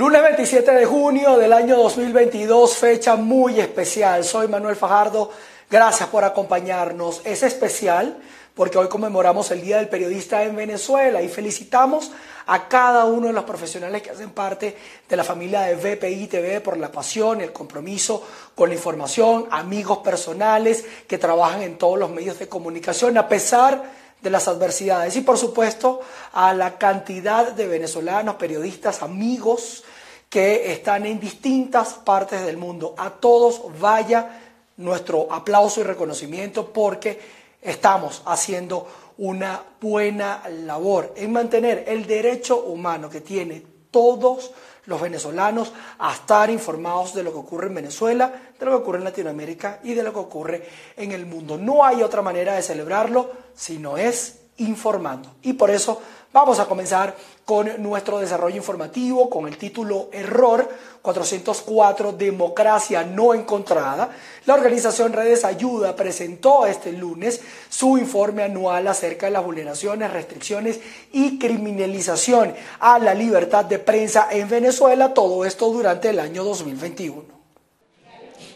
Lunes 0.00 0.22
27 0.22 0.72
de 0.72 0.86
junio 0.86 1.36
del 1.36 1.52
año 1.52 1.76
2022, 1.76 2.74
fecha 2.74 3.16
muy 3.16 3.60
especial. 3.60 4.24
Soy 4.24 4.48
Manuel 4.48 4.74
Fajardo, 4.74 5.30
gracias 5.70 6.08
por 6.08 6.24
acompañarnos. 6.24 7.20
Es 7.22 7.42
especial 7.42 8.16
porque 8.54 8.78
hoy 8.78 8.88
conmemoramos 8.88 9.50
el 9.50 9.60
Día 9.60 9.76
del 9.76 9.90
Periodista 9.90 10.42
en 10.42 10.56
Venezuela 10.56 11.20
y 11.20 11.28
felicitamos 11.28 12.12
a 12.46 12.66
cada 12.66 13.04
uno 13.04 13.26
de 13.26 13.34
los 13.34 13.44
profesionales 13.44 14.00
que 14.00 14.08
hacen 14.08 14.30
parte 14.30 14.74
de 15.06 15.16
la 15.16 15.22
familia 15.22 15.60
de 15.60 15.74
VPI 15.76 16.28
TV 16.28 16.62
por 16.62 16.78
la 16.78 16.90
pasión, 16.90 17.42
el 17.42 17.52
compromiso 17.52 18.26
con 18.54 18.70
la 18.70 18.76
información, 18.76 19.48
amigos 19.50 19.98
personales 19.98 20.82
que 21.06 21.18
trabajan 21.18 21.60
en 21.60 21.76
todos 21.76 21.98
los 21.98 22.08
medios 22.08 22.38
de 22.38 22.48
comunicación 22.48 23.18
a 23.18 23.28
pesar 23.28 24.00
de 24.22 24.30
las 24.30 24.48
adversidades 24.48 25.14
y 25.16 25.20
por 25.20 25.36
supuesto 25.36 26.00
a 26.32 26.54
la 26.54 26.78
cantidad 26.78 27.52
de 27.52 27.66
venezolanos, 27.66 28.36
periodistas, 28.36 29.02
amigos 29.02 29.84
que 30.30 30.72
están 30.72 31.04
en 31.06 31.18
distintas 31.18 31.94
partes 31.94 32.46
del 32.46 32.56
mundo. 32.56 32.94
A 32.96 33.10
todos 33.10 33.62
vaya 33.80 34.40
nuestro 34.76 35.30
aplauso 35.30 35.80
y 35.80 35.84
reconocimiento 35.84 36.72
porque 36.72 37.20
estamos 37.60 38.22
haciendo 38.24 38.86
una 39.18 39.60
buena 39.80 40.42
labor 40.48 41.12
en 41.16 41.32
mantener 41.32 41.84
el 41.88 42.06
derecho 42.06 42.62
humano 42.62 43.10
que 43.10 43.20
tiene 43.20 43.62
todos 43.90 44.52
los 44.86 45.00
venezolanos 45.00 45.72
a 45.98 46.14
estar 46.14 46.48
informados 46.48 47.12
de 47.12 47.24
lo 47.24 47.32
que 47.32 47.38
ocurre 47.38 47.66
en 47.66 47.74
Venezuela, 47.74 48.32
de 48.58 48.64
lo 48.64 48.70
que 48.70 48.78
ocurre 48.78 48.98
en 48.98 49.04
Latinoamérica 49.04 49.80
y 49.82 49.94
de 49.94 50.02
lo 50.02 50.12
que 50.12 50.20
ocurre 50.20 50.68
en 50.96 51.12
el 51.12 51.26
mundo. 51.26 51.58
No 51.58 51.84
hay 51.84 52.02
otra 52.02 52.22
manera 52.22 52.54
de 52.54 52.62
celebrarlo 52.62 53.30
si 53.54 53.78
no 53.78 53.98
es 53.98 54.38
informando. 54.58 55.34
Y 55.42 55.54
por 55.54 55.70
eso 55.70 56.00
vamos 56.32 56.58
a 56.60 56.66
comenzar 56.66 57.16
con 57.44 57.82
nuestro 57.82 58.18
desarrollo 58.20 58.56
informativo 58.56 59.28
con 59.28 59.48
el 59.48 59.58
título 59.58 60.08
Error 60.12 60.68
404 61.02 62.12
Democracia 62.12 63.02
no 63.02 63.34
encontrada. 63.34 64.10
La 64.46 64.54
organización 64.54 65.12
Redes 65.12 65.44
Ayuda 65.44 65.96
presentó 65.96 66.66
este 66.66 66.92
lunes 66.92 67.40
su 67.68 67.98
informe 67.98 68.44
anual 68.44 68.86
acerca 68.86 69.26
de 69.26 69.32
las 69.32 69.44
vulneraciones, 69.44 70.12
restricciones 70.12 70.80
y 71.12 71.38
criminalización 71.38 72.54
a 72.78 72.98
la 72.98 73.14
libertad 73.14 73.64
de 73.64 73.78
prensa 73.78 74.28
en 74.30 74.48
Venezuela, 74.48 75.14
todo 75.14 75.44
esto 75.44 75.70
durante 75.70 76.10
el 76.10 76.20
año 76.20 76.44
2021. 76.44 77.39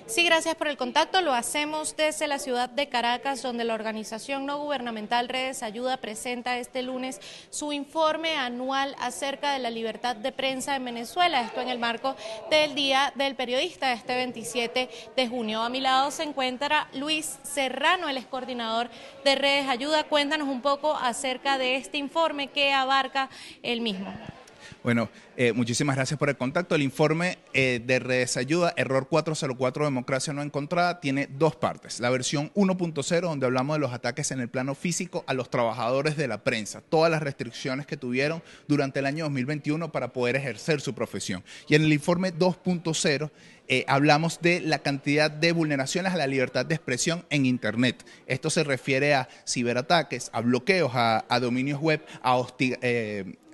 Sí, 0.07 0.23
gracias 0.23 0.55
por 0.55 0.69
el 0.69 0.77
contacto. 0.77 1.23
Lo 1.23 1.33
hacemos 1.33 1.97
desde 1.97 2.27
la 2.27 2.39
ciudad 2.39 2.69
de 2.69 2.91
Caracas, 2.91 3.41
donde 3.41 3.65
la 3.65 3.73
organización 3.73 4.45
no 4.45 4.59
gubernamental 4.59 5.31
Redes 5.31 5.63
Ayuda 5.63 5.97
presenta 5.97 6.59
este 6.59 6.83
lunes 6.83 7.23
su 7.49 7.73
informe 7.73 8.37
anual 8.37 8.95
acerca 8.99 9.53
de 9.53 9.61
la 9.61 9.71
libertad 9.71 10.15
de 10.15 10.31
prensa 10.31 10.77
en 10.77 10.85
Venezuela. 10.85 11.41
Esto 11.41 11.63
en 11.63 11.71
el 11.71 11.79
marco 11.79 12.17
del 12.51 12.75
Día 12.75 13.15
del 13.15 13.35
Periodista, 13.35 13.95
este 13.95 14.15
27 14.15 14.91
de 15.17 15.29
junio. 15.29 15.63
A 15.63 15.71
mi 15.71 15.81
lado 15.81 16.11
se 16.11 16.25
encuentra 16.25 16.87
Luis 16.93 17.39
Serrano, 17.43 18.07
el 18.11 18.19
ex 18.19 18.27
coordinador 18.27 18.91
de 19.25 19.37
Redes 19.37 19.69
Ayuda. 19.71 20.05
Cuéntanos 20.05 20.49
un 20.49 20.61
poco 20.61 20.95
acerca 20.95 21.57
de 21.57 21.77
este 21.77 21.97
informe 21.97 22.49
que 22.49 22.75
abarca 22.75 23.31
el 23.63 23.81
mismo. 23.81 24.13
Bueno, 24.85 25.09
eh, 25.39 25.55
muchísimas 25.55 25.97
gracias 25.97 26.19
por 26.19 26.29
el 26.29 26.37
contacto. 26.37 26.75
El 26.75 26.83
informe 26.83 27.39
eh, 27.55 27.81
de 27.83 28.01
Redes 28.01 28.37
Ayuda, 28.37 28.75
Error 28.77 29.09
404 29.09 29.87
Democracia 29.87 30.35
no 30.35 30.43
encontrada, 30.43 31.01
tiene 31.01 31.27
dos 31.27 31.57
partes. 31.57 32.01
La 32.01 32.11
versión 32.11 32.53
1.0, 32.53 33.21
donde 33.23 33.47
hablamos 33.47 33.77
de 33.77 33.81
los 33.81 33.95
ataques 33.95 34.31
en 34.31 34.41
el 34.41 34.51
plano 34.51 34.75
físico 34.75 35.25
a 35.27 35.33
los 35.33 35.49
trabajadores 35.49 36.19
de 36.19 36.29
la 36.29 36.45
prensa, 36.45 36.83
todas 36.83 37.11
las 37.11 37.23
restricciones 37.23 37.87
que 37.87 37.97
tuvieron 37.97 38.43
durante 38.69 38.99
el 38.99 39.07
año 39.07 39.25
2021 39.25 39.91
para 39.91 40.13
poder 40.13 40.37
ejercer 40.37 40.83
su 40.83 40.95
profesión. 40.95 41.43
Y 41.67 41.77
en 41.77 41.85
el 41.85 41.93
informe 41.95 42.35
2.0 42.35 43.31
eh, 43.67 43.87
hablamos 43.89 44.43
de 44.43 44.61
la 44.61 44.81
cantidad 44.81 45.31
de 45.31 45.53
vulneraciones 45.53 46.13
a 46.13 46.19
la 46.19 46.27
libertad 46.27 46.67
de 46.67 46.75
expresión 46.75 47.25
en 47.31 47.47
Internet. 47.47 48.05
Esto 48.27 48.51
se 48.51 48.63
refiere 48.63 49.15
a 49.15 49.31
ciberataques, 49.49 50.29
a 50.35 50.43
bloqueos, 50.43 50.93
a, 50.95 51.25
dominios 51.41 51.81
web, 51.81 52.05
a 52.23 52.37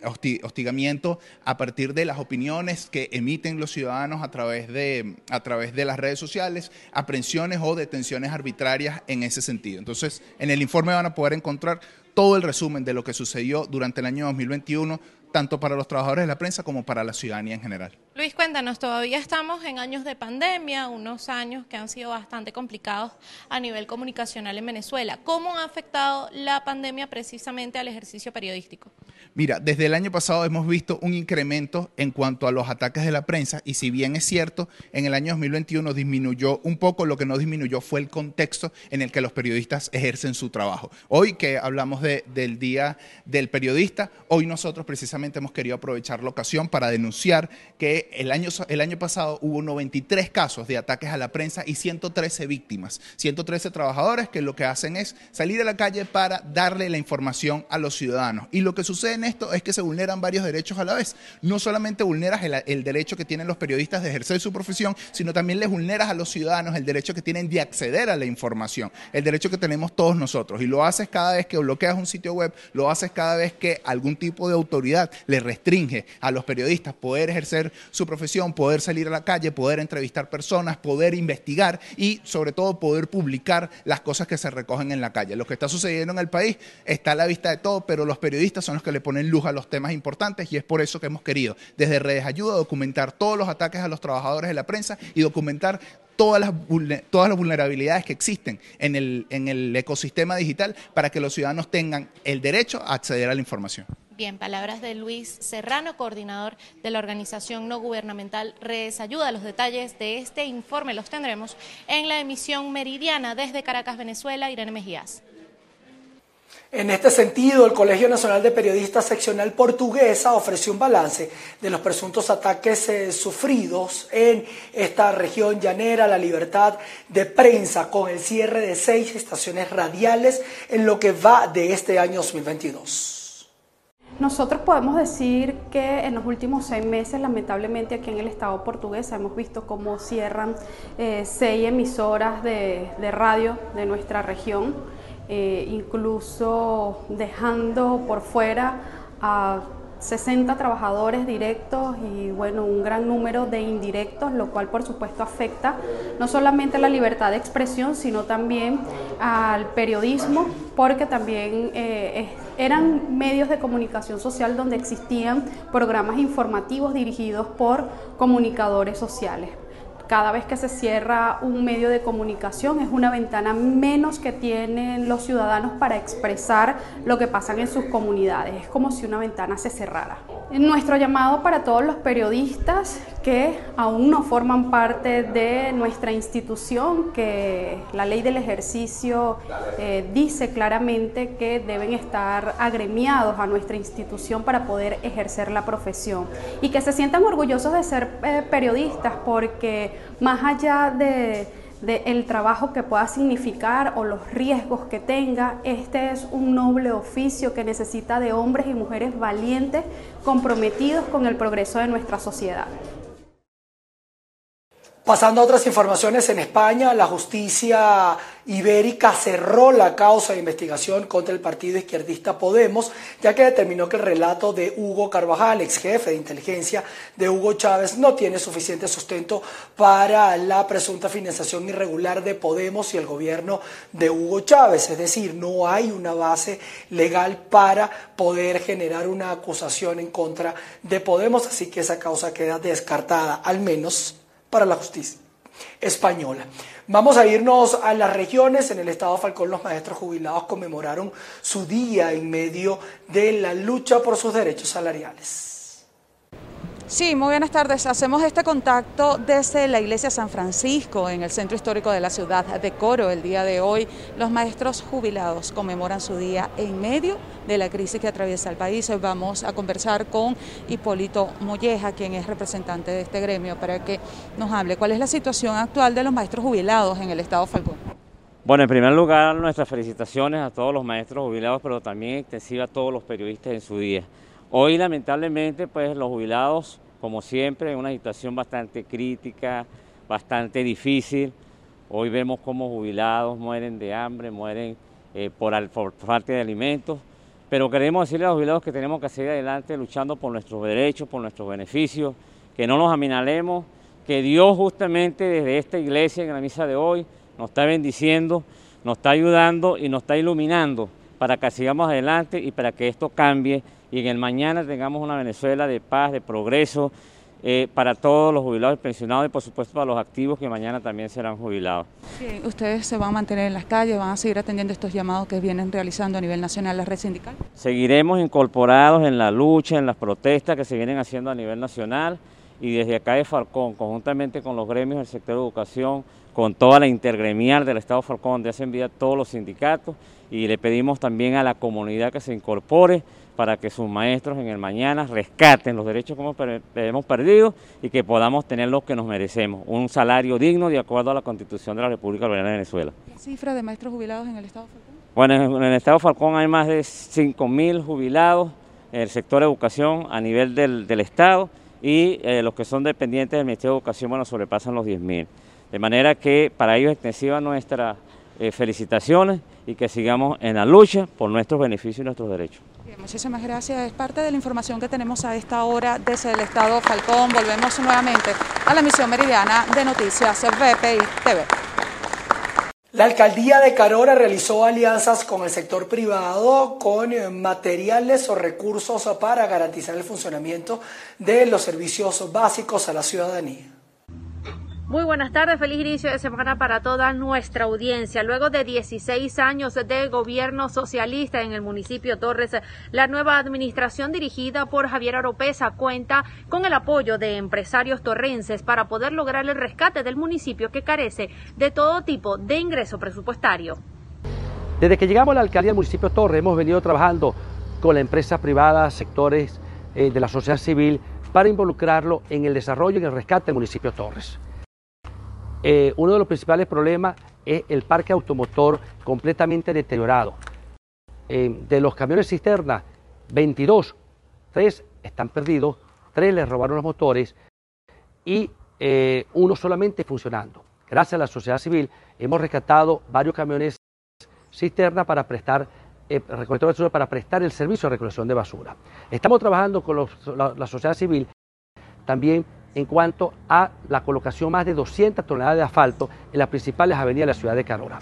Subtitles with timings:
[0.04, 5.74] hostigamiento a partir de las opiniones que emiten los ciudadanos a través de, a través
[5.74, 9.78] de las redes sociales, aprehensiones o detenciones arbitrarias en ese sentido.
[9.78, 11.80] Entonces, en el informe van a poder encontrar
[12.14, 15.00] todo el resumen de lo que sucedió durante el año 2021
[15.30, 17.96] tanto para los trabajadores de la prensa como para la ciudadanía en general.
[18.20, 23.12] Luis, cuéntanos, todavía estamos en años de pandemia, unos años que han sido bastante complicados
[23.48, 25.20] a nivel comunicacional en Venezuela.
[25.24, 28.92] ¿Cómo ha afectado la pandemia precisamente al ejercicio periodístico?
[29.34, 33.10] Mira, desde el año pasado hemos visto un incremento en cuanto a los ataques de
[33.10, 37.16] la prensa y si bien es cierto, en el año 2021 disminuyó un poco, lo
[37.16, 40.90] que no disminuyó fue el contexto en el que los periodistas ejercen su trabajo.
[41.08, 46.68] Hoy que hablamos del Día del Periodista, hoy nosotros precisamente hemos querido aprovechar la ocasión
[46.68, 47.48] para denunciar
[47.78, 51.74] que el año, el año pasado hubo 93 casos de ataques a la prensa y
[51.74, 56.88] 113 víctimas, 113 trabajadores que lo que hacen es salir a la calle para darle
[56.88, 58.48] la información a los ciudadanos.
[58.50, 61.16] Y lo que sucede esto es que se vulneran varios derechos a la vez.
[61.42, 65.60] No solamente vulneras el, derecho que tienen los periodistas de ejercer su profesión, sino también
[65.60, 69.24] les vulneras a los ciudadanos el derecho que tienen de acceder a la información, el
[69.24, 70.62] derecho que tenemos todos nosotros.
[70.62, 73.80] Y lo haces cada vez que bloqueas un sitio web, lo haces cada vez que
[73.84, 77.72] algún tipo de autoridad le restringe a los periodistas poder ejercer
[78.06, 83.08] profesión, poder salir a la calle, poder entrevistar personas, poder investigar y sobre todo poder
[83.08, 85.36] publicar las cosas que se recogen en la calle.
[85.36, 88.18] Lo que está sucediendo en el país está a la vista de todo, pero los
[88.18, 91.00] periodistas son los que le ponen luz a los temas importantes y es por eso
[91.00, 94.66] que hemos querido desde Redes Ayuda documentar todos los ataques a los trabajadores de la
[94.66, 95.80] prensa y documentar
[96.20, 96.52] todas las,
[97.08, 101.70] todas las vulnerabilidades que existen en el, en el ecosistema digital para que los ciudadanos
[101.70, 103.86] tengan el derecho a acceder a la información.
[104.20, 109.32] Bien, palabras de Luis Serrano, coordinador de la organización no gubernamental Redes Ayuda.
[109.32, 111.56] Los detalles de este informe los tendremos
[111.88, 114.50] en la emisión meridiana desde Caracas, Venezuela.
[114.50, 115.22] Irene Mejías.
[116.70, 121.80] En este sentido, el Colegio Nacional de Periodistas Seccional Portuguesa ofreció un balance de los
[121.80, 126.78] presuntos ataques eh, sufridos en esta región llanera, la libertad
[127.08, 131.98] de prensa, con el cierre de seis estaciones radiales en lo que va de este
[131.98, 133.19] año 2022.
[134.20, 139.10] Nosotros podemos decir que en los últimos seis meses, lamentablemente aquí en el Estado portugués,
[139.12, 140.54] hemos visto cómo cierran
[140.98, 144.74] eh, seis emisoras de radio de nuestra región.
[145.32, 148.80] Eh, incluso dejando por fuera
[149.22, 149.60] a
[150.00, 155.76] 60 trabajadores directos y bueno, un gran número de indirectos, lo cual por supuesto afecta
[156.18, 158.80] no solamente la libertad de expresión, sino también
[159.20, 167.46] al periodismo, porque también eh, eran medios de comunicación social donde existían programas informativos dirigidos
[167.46, 167.84] por
[168.16, 169.50] comunicadores sociales.
[170.10, 175.08] Cada vez que se cierra un medio de comunicación es una ventana menos que tienen
[175.08, 178.60] los ciudadanos para expresar lo que pasa en sus comunidades.
[178.60, 180.18] Es como si una ventana se cerrara.
[180.50, 187.80] Nuestro llamado para todos los periodistas que aún no forman parte de nuestra institución, que
[187.92, 189.36] la ley del ejercicio
[189.78, 196.26] eh, dice claramente que deben estar agremiados a nuestra institución para poder ejercer la profesión
[196.62, 201.46] y que se sientan orgullosos de ser eh, periodistas porque más allá de
[201.80, 205.56] del trabajo que pueda significar o los riesgos que tenga.
[205.64, 209.84] Este es un noble oficio que necesita de hombres y mujeres valientes
[210.24, 212.66] comprometidos con el progreso de nuestra sociedad.
[215.10, 218.16] Pasando a otras informaciones, en España la justicia
[218.46, 223.96] ibérica cerró la causa de investigación contra el partido izquierdista Podemos, ya que determinó que
[223.96, 226.84] el relato de Hugo Carvajal, ex jefe de inteligencia
[227.16, 229.42] de Hugo Chávez, no tiene suficiente sustento
[229.76, 233.60] para la presunta financiación irregular de Podemos y el gobierno
[233.90, 234.90] de Hugo Chávez.
[234.90, 236.60] Es decir, no hay una base
[236.90, 240.54] legal para poder generar una acusación en contra
[240.84, 244.19] de Podemos, así que esa causa queda descartada, al menos
[244.50, 245.18] para la justicia
[245.80, 246.44] española.
[246.88, 248.70] Vamos a irnos a las regiones.
[248.70, 253.54] En el estado de Falcón los maestros jubilados conmemoraron su día en medio de la
[253.54, 255.49] lucha por sus derechos salariales.
[256.90, 257.86] Sí, muy buenas tardes.
[257.86, 262.44] Hacemos este contacto desde la iglesia San Francisco, en el centro histórico de la ciudad
[262.60, 263.10] de Coro.
[263.10, 263.86] El día de hoy,
[264.18, 268.90] los maestros jubilados conmemoran su día en medio de la crisis que atraviesa el país.
[268.90, 270.34] Hoy vamos a conversar con
[270.68, 274.00] Hipólito Molleja, quien es representante de este gremio, para que
[274.36, 277.76] nos hable cuál es la situación actual de los maestros jubilados en el estado Falcón.
[278.44, 282.66] Bueno, en primer lugar, nuestras felicitaciones a todos los maestros jubilados, pero también extensiva a
[282.66, 284.02] todos los periodistas en su día.
[284.52, 289.64] Hoy lamentablemente pues los jubilados, como siempre, en una situación bastante crítica,
[290.08, 291.32] bastante difícil.
[291.88, 294.76] Hoy vemos cómo jubilados mueren de hambre, mueren
[295.14, 296.98] eh, por, falta de alimentos,
[297.48, 301.08] pero queremos decirle a los jubilados que tenemos que seguir adelante luchando por nuestros derechos,
[301.08, 302.16] por nuestros beneficios,
[302.56, 303.64] que no nos aminalemos,
[304.04, 307.06] que Dios justamente desde esta iglesia en la misa de hoy
[307.38, 308.42] nos está bendiciendo,
[308.82, 310.88] nos está ayudando y nos está iluminando
[311.18, 315.16] para que sigamos adelante y para que esto cambie y en el mañana tengamos una
[315.16, 316.92] Venezuela de paz, de progreso,
[317.42, 320.80] eh, para todos los jubilados y pensionados y por supuesto para los activos que mañana
[320.80, 321.86] también serán jubilados.
[322.18, 325.26] Sí, ¿Ustedes se van a mantener en las calles, van a seguir atendiendo estos llamados
[325.26, 327.34] que vienen realizando a nivel nacional la red sindical?
[327.54, 332.18] Seguiremos incorporados en la lucha, en las protestas que se vienen haciendo a nivel nacional
[332.60, 336.80] y desde acá de Falcón, conjuntamente con los gremios del sector de educación, con toda
[336.80, 339.96] la intergremial del Estado de Falcón, donde hacen vida todos los sindicatos
[340.30, 343.02] y le pedimos también a la comunidad que se incorpore
[343.36, 348.04] para que sus maestros en el mañana rescaten los derechos que hemos perdido y que
[348.04, 351.82] podamos tener lo que nos merecemos, un salario digno de acuerdo a la Constitución de
[351.82, 352.92] la República Bolivariana de Venezuela.
[353.06, 354.94] ¿Qué cifra de maestros jubilados en el Estado Falcón?
[355.14, 358.52] Bueno, en el Estado Falcón hay más de 5.000 jubilados
[358.92, 361.48] en el sector de educación a nivel del, Estado
[361.82, 365.26] y eh, los que son dependientes del Ministerio de Educación, bueno, sobrepasan los 10.000.
[365.70, 367.96] De manera que para ellos extensiva nuestras
[368.38, 372.62] eh, felicitaciones y que sigamos en la lucha por nuestros beneficios y nuestros derechos
[373.00, 373.86] muchísimas gracias.
[373.86, 377.30] Es parte de la información que tenemos a esta hora desde el Estado Falcón.
[377.32, 378.30] Volvemos nuevamente
[378.66, 381.44] a la emisión meridiana de Noticias BPI TV.
[382.92, 389.08] La alcaldía de Carora realizó alianzas con el sector privado con eh, materiales o recursos
[389.20, 390.80] para garantizar el funcionamiento
[391.18, 393.79] de los servicios básicos a la ciudadanía.
[394.90, 398.24] Muy buenas tardes, feliz inicio de semana para toda nuestra audiencia.
[398.24, 402.56] Luego de 16 años de gobierno socialista en el municipio Torres,
[402.90, 408.88] la nueva administración dirigida por Javier Oropesa cuenta con el apoyo de empresarios torrenses para
[408.88, 413.78] poder lograr el rescate del municipio que carece de todo tipo de ingreso presupuestario.
[414.80, 417.32] Desde que llegamos a la alcaldía del municipio Torres hemos venido trabajando
[417.80, 419.60] con la empresa privada, sectores
[419.94, 421.00] eh, de la sociedad civil,
[421.32, 424.40] para involucrarlo en el desarrollo y el rescate del municipio Torres.
[425.62, 430.34] Eh, uno de los principales problemas es el parque automotor completamente deteriorado.
[431.28, 432.82] Eh, de los camiones cisterna,
[433.32, 433.94] 22,
[434.52, 435.76] 3 están perdidos,
[436.12, 437.36] 3 les robaron los motores
[438.24, 440.64] y eh, uno solamente funcionando.
[440.88, 441.88] Gracias a la sociedad civil
[442.18, 443.76] hemos rescatado varios camiones
[444.50, 445.68] cisterna para prestar
[446.08, 446.18] eh,
[446.90, 448.74] para prestar el servicio de recolección de basura.
[449.08, 451.28] Estamos trabajando con la, la sociedad civil
[452.04, 456.96] también en cuanto a la colocación más de 200 toneladas de asfalto en las principales
[456.96, 457.98] avenidas de la ciudad de Carora.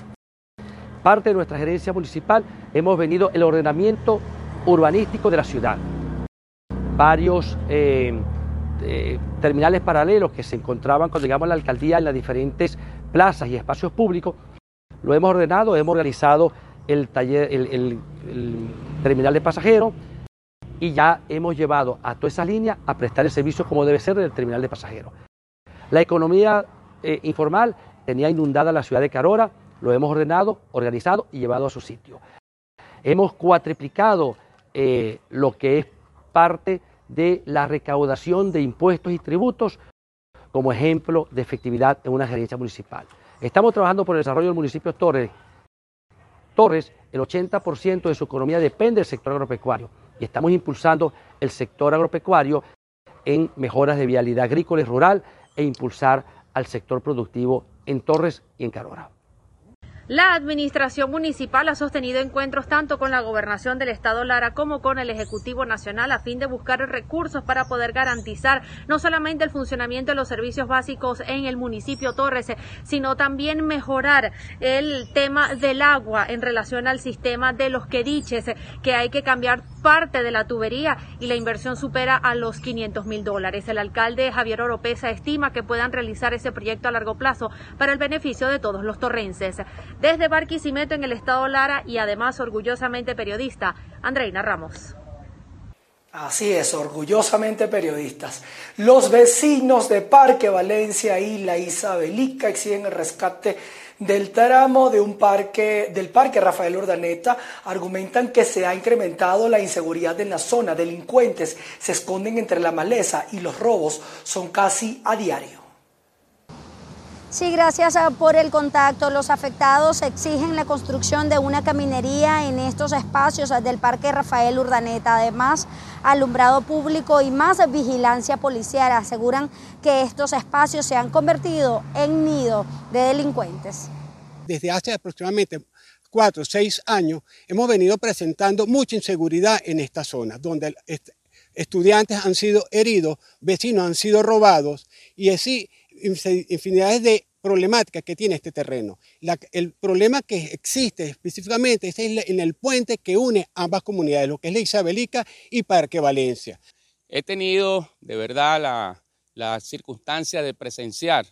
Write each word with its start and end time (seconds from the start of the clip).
Parte 1.02 1.30
de 1.30 1.34
nuestra 1.34 1.58
gerencia 1.58 1.92
municipal 1.92 2.44
hemos 2.74 2.98
venido 2.98 3.30
el 3.32 3.42
ordenamiento 3.42 4.20
urbanístico 4.66 5.30
de 5.30 5.36
la 5.36 5.44
ciudad. 5.44 5.76
Varios 6.96 7.56
eh, 7.68 8.18
eh, 8.82 9.18
terminales 9.40 9.80
paralelos 9.80 10.32
que 10.32 10.42
se 10.42 10.56
encontraban 10.56 11.08
cuando 11.08 11.26
llegamos 11.26 11.46
a 11.46 11.48
la 11.48 11.54
alcaldía 11.54 11.98
en 11.98 12.04
las 12.04 12.14
diferentes 12.14 12.78
plazas 13.12 13.48
y 13.48 13.56
espacios 13.56 13.92
públicos, 13.92 14.34
lo 15.02 15.14
hemos 15.14 15.30
ordenado, 15.30 15.76
hemos 15.76 15.92
organizado 15.92 16.52
el, 16.86 17.08
taller, 17.08 17.52
el, 17.52 17.98
terminal 19.02 19.34
de 19.34 19.40
pasajeros 19.40 19.92
y 20.80 20.92
ya 20.92 21.20
hemos 21.28 21.56
llevado 21.56 21.98
a 22.02 22.14
toda 22.14 22.28
esa 22.28 22.44
línea 22.44 22.78
a 22.86 22.96
prestar 22.96 23.24
el 23.24 23.30
servicio 23.30 23.64
como 23.66 23.84
debe 23.84 23.98
ser 23.98 24.16
del 24.16 24.32
terminal 24.32 24.62
de 24.62 24.68
pasajeros. 24.68 25.12
La 25.90 26.00
economía 26.00 26.64
eh, 27.02 27.20
informal 27.22 27.74
tenía 28.04 28.30
inundada 28.30 28.72
la 28.72 28.82
ciudad 28.82 29.00
de 29.00 29.10
Carora, 29.10 29.50
lo 29.80 29.92
hemos 29.92 30.10
ordenado, 30.10 30.60
organizado 30.72 31.26
y 31.32 31.40
llevado 31.40 31.66
a 31.66 31.70
su 31.70 31.80
sitio. 31.80 32.20
Hemos 33.02 33.32
cuatriplicado 33.32 34.36
eh, 34.74 35.20
lo 35.30 35.52
que 35.52 35.78
es 35.78 35.86
parte 36.32 36.80
de 37.08 37.42
la 37.46 37.66
recaudación 37.66 38.52
de 38.52 38.60
impuestos 38.60 39.12
y 39.12 39.18
tributos 39.18 39.78
como 40.52 40.72
ejemplo 40.72 41.28
de 41.30 41.42
efectividad 41.42 41.98
en 42.04 42.12
una 42.12 42.26
gerencia 42.26 42.56
municipal. 42.56 43.06
Estamos 43.40 43.72
trabajando 43.72 44.04
por 44.04 44.16
el 44.16 44.20
desarrollo 44.20 44.48
del 44.48 44.54
municipio 44.54 44.92
Torres. 44.94 45.30
Torres, 46.54 46.92
el 47.12 47.20
80% 47.20 48.02
de 48.02 48.14
su 48.14 48.24
economía 48.24 48.58
depende 48.58 48.98
del 48.98 49.04
sector 49.04 49.32
agropecuario 49.32 49.88
y 50.18 50.24
estamos 50.24 50.50
impulsando 50.50 51.12
el 51.40 51.50
sector 51.50 51.94
agropecuario 51.94 52.62
en 53.24 53.50
mejoras 53.56 53.98
de 53.98 54.06
vialidad 54.06 54.44
agrícola 54.44 54.82
y 54.82 54.84
rural 54.84 55.22
e 55.56 55.62
impulsar 55.62 56.24
al 56.54 56.66
sector 56.66 57.02
productivo 57.02 57.64
en 57.86 58.00
Torres 58.00 58.42
y 58.56 58.64
en 58.64 58.70
Carora. 58.70 59.10
La 60.08 60.32
administración 60.32 61.10
municipal 61.10 61.68
ha 61.68 61.74
sostenido 61.74 62.18
encuentros 62.18 62.66
tanto 62.66 62.98
con 62.98 63.10
la 63.10 63.20
gobernación 63.20 63.78
del 63.78 63.90
estado 63.90 64.24
Lara 64.24 64.54
como 64.54 64.80
con 64.80 64.98
el 64.98 65.10
Ejecutivo 65.10 65.66
Nacional 65.66 66.10
a 66.12 66.20
fin 66.20 66.38
de 66.38 66.46
buscar 66.46 66.78
recursos 66.78 67.44
para 67.44 67.66
poder 67.66 67.92
garantizar 67.92 68.62
no 68.86 68.98
solamente 68.98 69.44
el 69.44 69.50
funcionamiento 69.50 70.12
de 70.12 70.16
los 70.16 70.28
servicios 70.28 70.66
básicos 70.66 71.20
en 71.26 71.44
el 71.44 71.58
municipio 71.58 72.14
Torres, 72.14 72.50
sino 72.84 73.16
también 73.16 73.66
mejorar 73.66 74.32
el 74.60 75.12
tema 75.12 75.54
del 75.54 75.82
agua 75.82 76.24
en 76.26 76.40
relación 76.40 76.88
al 76.88 77.00
sistema 77.00 77.52
de 77.52 77.68
los 77.68 77.86
quediches, 77.86 78.46
que 78.82 78.94
hay 78.94 79.10
que 79.10 79.22
cambiar 79.22 79.62
parte 79.82 80.22
de 80.22 80.30
la 80.30 80.46
tubería 80.46 80.96
y 81.20 81.26
la 81.26 81.34
inversión 81.34 81.76
supera 81.76 82.16
a 82.16 82.34
los 82.34 82.60
500 82.60 83.04
mil 83.04 83.24
dólares. 83.24 83.68
El 83.68 83.76
alcalde 83.76 84.32
Javier 84.32 84.62
Oropesa 84.62 85.10
estima 85.10 85.52
que 85.52 85.62
puedan 85.62 85.92
realizar 85.92 86.32
ese 86.32 86.50
proyecto 86.50 86.88
a 86.88 86.92
largo 86.92 87.16
plazo 87.16 87.50
para 87.76 87.92
el 87.92 87.98
beneficio 87.98 88.48
de 88.48 88.58
todos 88.58 88.82
los 88.82 88.98
torrenses. 88.98 89.58
Desde 90.00 90.28
Barquisimeto 90.28 90.94
en 90.94 91.02
el 91.02 91.10
estado 91.10 91.48
Lara 91.48 91.82
y 91.84 91.98
además 91.98 92.38
orgullosamente 92.38 93.16
periodista, 93.16 93.74
Andreina 94.00 94.42
Ramos. 94.42 94.94
Así 96.12 96.52
es, 96.52 96.72
orgullosamente 96.72 97.68
periodistas. 97.68 98.42
Los 98.76 99.10
vecinos 99.10 99.88
de 99.88 100.00
Parque 100.00 100.48
Valencia 100.48 101.18
y 101.18 101.44
la 101.44 101.58
Isabelica 101.58 102.48
exigen 102.48 102.86
el 102.86 102.92
rescate 102.92 103.56
del 103.98 104.30
tramo 104.30 104.88
de 104.88 105.00
un 105.00 105.18
parque, 105.18 105.90
del 105.92 106.10
parque 106.10 106.40
Rafael 106.40 106.76
Urdaneta 106.76 107.36
argumentan 107.64 108.28
que 108.28 108.44
se 108.44 108.64
ha 108.64 108.74
incrementado 108.74 109.48
la 109.48 109.58
inseguridad 109.58 110.20
en 110.20 110.30
la 110.30 110.38
zona. 110.38 110.74
Delincuentes 110.74 111.56
se 111.78 111.92
esconden 111.92 112.38
entre 112.38 112.60
la 112.60 112.70
maleza 112.70 113.26
y 113.32 113.40
los 113.40 113.58
robos 113.58 114.00
son 114.22 114.48
casi 114.48 115.02
a 115.04 115.16
diario. 115.16 115.57
Sí, 117.30 117.52
gracias 117.52 117.94
ah, 117.96 118.08
por 118.08 118.36
el 118.36 118.50
contacto. 118.50 119.10
Los 119.10 119.28
afectados 119.28 120.00
exigen 120.00 120.56
la 120.56 120.64
construcción 120.64 121.28
de 121.28 121.38
una 121.38 121.62
caminería 121.62 122.48
en 122.48 122.58
estos 122.58 122.92
espacios 122.92 123.50
ah, 123.50 123.60
del 123.60 123.76
Parque 123.76 124.10
Rafael 124.10 124.58
Urdaneta. 124.58 125.18
Además, 125.18 125.68
alumbrado 126.02 126.62
público 126.62 127.20
y 127.20 127.30
más 127.30 127.58
vigilancia 127.70 128.38
policial. 128.38 128.92
Aseguran 128.92 129.50
que 129.82 130.00
estos 130.00 130.32
espacios 130.32 130.86
se 130.86 130.96
han 130.96 131.10
convertido 131.10 131.82
en 131.94 132.24
nido 132.24 132.64
de 132.92 133.00
delincuentes. 133.00 133.88
Desde 134.46 134.70
hace 134.70 134.94
aproximadamente 134.94 135.58
cuatro 136.08 136.40
o 136.42 136.46
seis 136.46 136.80
años 136.86 137.20
hemos 137.46 137.68
venido 137.68 137.98
presentando 137.98 138.66
mucha 138.66 138.96
inseguridad 138.96 139.60
en 139.66 139.80
esta 139.80 140.02
zona, 140.02 140.38
donde 140.38 140.74
estudiantes 141.54 142.24
han 142.24 142.34
sido 142.34 142.64
heridos, 142.70 143.18
vecinos 143.40 143.86
han 143.86 143.94
sido 143.94 144.22
robados 144.22 144.86
y 145.14 145.28
así 145.28 145.68
infinidades 146.02 147.02
de 147.02 147.26
problemáticas 147.40 148.02
que 148.02 148.16
tiene 148.16 148.34
este 148.34 148.52
terreno. 148.52 148.98
el 149.52 149.72
problema 149.72 150.22
que 150.22 150.44
existe 150.46 151.04
específicamente 151.04 151.88
es 151.88 151.98
en 151.98 152.40
el 152.40 152.54
puente 152.54 152.98
que 152.98 153.16
une 153.16 153.46
ambas 153.54 153.82
comunidades, 153.82 154.28
lo 154.28 154.38
que 154.38 154.48
es 154.48 154.54
la 154.54 154.60
Isabelica 154.60 155.26
y 155.50 155.62
Parque 155.62 156.00
Valencia. 156.00 156.60
He 157.08 157.22
tenido 157.22 157.88
de 158.00 158.16
verdad 158.16 158.60
la, 158.60 159.02
la 159.34 159.60
circunstancia 159.60 160.42
de 160.42 160.52
presenciar 160.52 161.26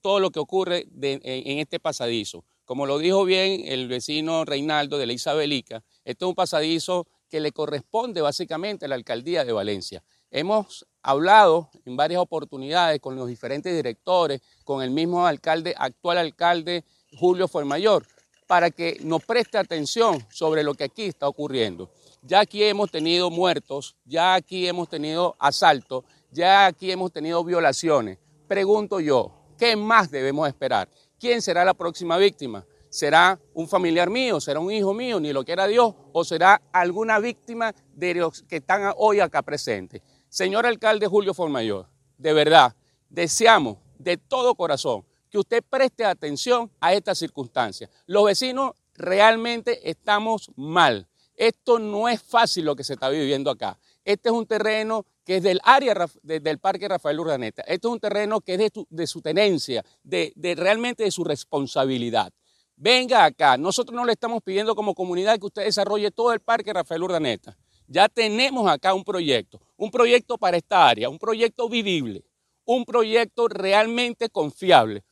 todo 0.00 0.20
lo 0.20 0.30
que 0.30 0.40
ocurre 0.40 0.86
en, 1.00 1.58
este 1.58 1.78
pasadizo. 1.78 2.44
Como 2.64 2.86
lo 2.86 2.98
dijo 2.98 3.24
bien 3.24 3.62
el 3.66 3.88
vecino 3.88 4.44
Reinaldo 4.44 4.96
de 4.98 5.06
la 5.06 5.12
Isabelica, 5.12 5.84
este 6.04 6.24
es 6.24 6.28
un 6.28 6.34
pasadizo 6.34 7.06
que 7.28 7.40
le 7.40 7.52
corresponde 7.52 8.22
básicamente 8.22 8.86
a 8.86 8.88
la 8.88 8.94
alcaldía 8.94 9.44
de 9.44 9.52
Valencia. 9.52 10.02
Hemos 10.36 10.84
hablado 11.00 11.70
en 11.84 11.96
varias 11.96 12.20
oportunidades 12.20 12.98
con 12.98 13.14
los 13.14 13.28
diferentes 13.28 13.72
directores, 13.72 14.40
con 14.64 14.82
el 14.82 14.90
mismo 14.90 15.24
alcalde, 15.28 15.76
actual 15.78 16.18
alcalde 16.18 16.84
Julio 17.16 17.46
Fuermayor, 17.46 18.04
para 18.48 18.72
que 18.72 18.98
nos 19.04 19.24
preste 19.24 19.58
atención 19.58 20.26
sobre 20.30 20.64
lo 20.64 20.74
que 20.74 20.82
aquí 20.82 21.04
está 21.04 21.28
ocurriendo. 21.28 21.88
Ya 22.22 22.40
aquí 22.40 22.64
hemos 22.64 22.90
tenido 22.90 23.30
muertos, 23.30 23.94
ya 24.04 24.34
aquí 24.34 24.66
hemos 24.66 24.88
tenido 24.88 25.36
asaltos, 25.38 26.02
ya 26.32 26.66
aquí 26.66 26.90
hemos 26.90 27.12
tenido 27.12 27.44
violaciones. 27.44 28.18
Pregunto 28.48 28.98
yo, 28.98 29.30
¿qué 29.56 29.76
más 29.76 30.10
debemos 30.10 30.48
esperar? 30.48 30.88
¿Quién 31.20 31.42
será 31.42 31.64
la 31.64 31.74
próxima 31.74 32.16
víctima? 32.16 32.66
¿Será 32.94 33.40
un 33.54 33.66
familiar 33.66 34.08
mío? 34.08 34.40
¿Será 34.40 34.60
un 34.60 34.70
hijo 34.70 34.94
mío? 34.94 35.18
Ni 35.18 35.32
lo 35.32 35.44
quiera 35.44 35.66
Dios. 35.66 35.94
¿O 36.12 36.24
será 36.24 36.62
alguna 36.72 37.18
víctima 37.18 37.74
de 37.92 38.14
los 38.14 38.42
que 38.42 38.58
están 38.58 38.92
hoy 38.96 39.18
acá 39.18 39.42
presentes? 39.42 40.00
Señor 40.34 40.66
alcalde 40.66 41.06
Julio 41.06 41.32
Formayor, 41.32 41.86
de 42.18 42.32
verdad, 42.32 42.74
deseamos 43.08 43.78
de 44.00 44.16
todo 44.16 44.56
corazón 44.56 45.04
que 45.30 45.38
usted 45.38 45.62
preste 45.62 46.04
atención 46.04 46.72
a 46.80 46.92
esta 46.92 47.14
circunstancia. 47.14 47.88
Los 48.06 48.24
vecinos 48.24 48.72
realmente 48.96 49.88
estamos 49.88 50.50
mal. 50.56 51.06
Esto 51.36 51.78
no 51.78 52.08
es 52.08 52.20
fácil 52.20 52.64
lo 52.64 52.74
que 52.74 52.82
se 52.82 52.94
está 52.94 53.10
viviendo 53.10 53.48
acá. 53.48 53.78
Este 54.04 54.30
es 54.30 54.34
un 54.34 54.44
terreno 54.44 55.06
que 55.24 55.36
es 55.36 55.42
del 55.44 55.60
área 55.62 55.94
del 56.24 56.58
Parque 56.58 56.88
Rafael 56.88 57.20
Urdaneta. 57.20 57.62
Este 57.62 57.86
es 57.86 57.92
un 57.92 58.00
terreno 58.00 58.40
que 58.40 58.54
es 58.54 58.72
de, 58.88 59.06
su 59.06 59.22
tenencia, 59.22 59.84
de 60.02 60.32
realmente 60.56 61.04
de 61.04 61.12
su 61.12 61.22
responsabilidad. 61.22 62.32
Venga 62.74 63.24
acá. 63.24 63.56
Nosotros 63.56 63.94
no 63.94 64.04
le 64.04 64.14
estamos 64.14 64.42
pidiendo 64.42 64.74
como 64.74 64.96
comunidad 64.96 65.38
que 65.38 65.46
usted 65.46 65.62
desarrolle 65.62 66.10
todo 66.10 66.32
el 66.32 66.40
Parque 66.40 66.72
Rafael 66.72 67.04
Urdaneta. 67.04 67.56
Ya 67.86 68.08
tenemos 68.08 68.70
acá 68.70 68.94
un 68.94 69.04
proyecto, 69.04 69.60
un 69.76 69.90
proyecto 69.90 70.38
para 70.38 70.56
esta 70.56 70.88
área, 70.88 71.10
un 71.10 71.18
proyecto 71.18 71.68
vivible, 71.68 72.24
un 72.64 72.84
proyecto 72.86 73.46
realmente 73.46 74.30
confiable. 74.30 75.04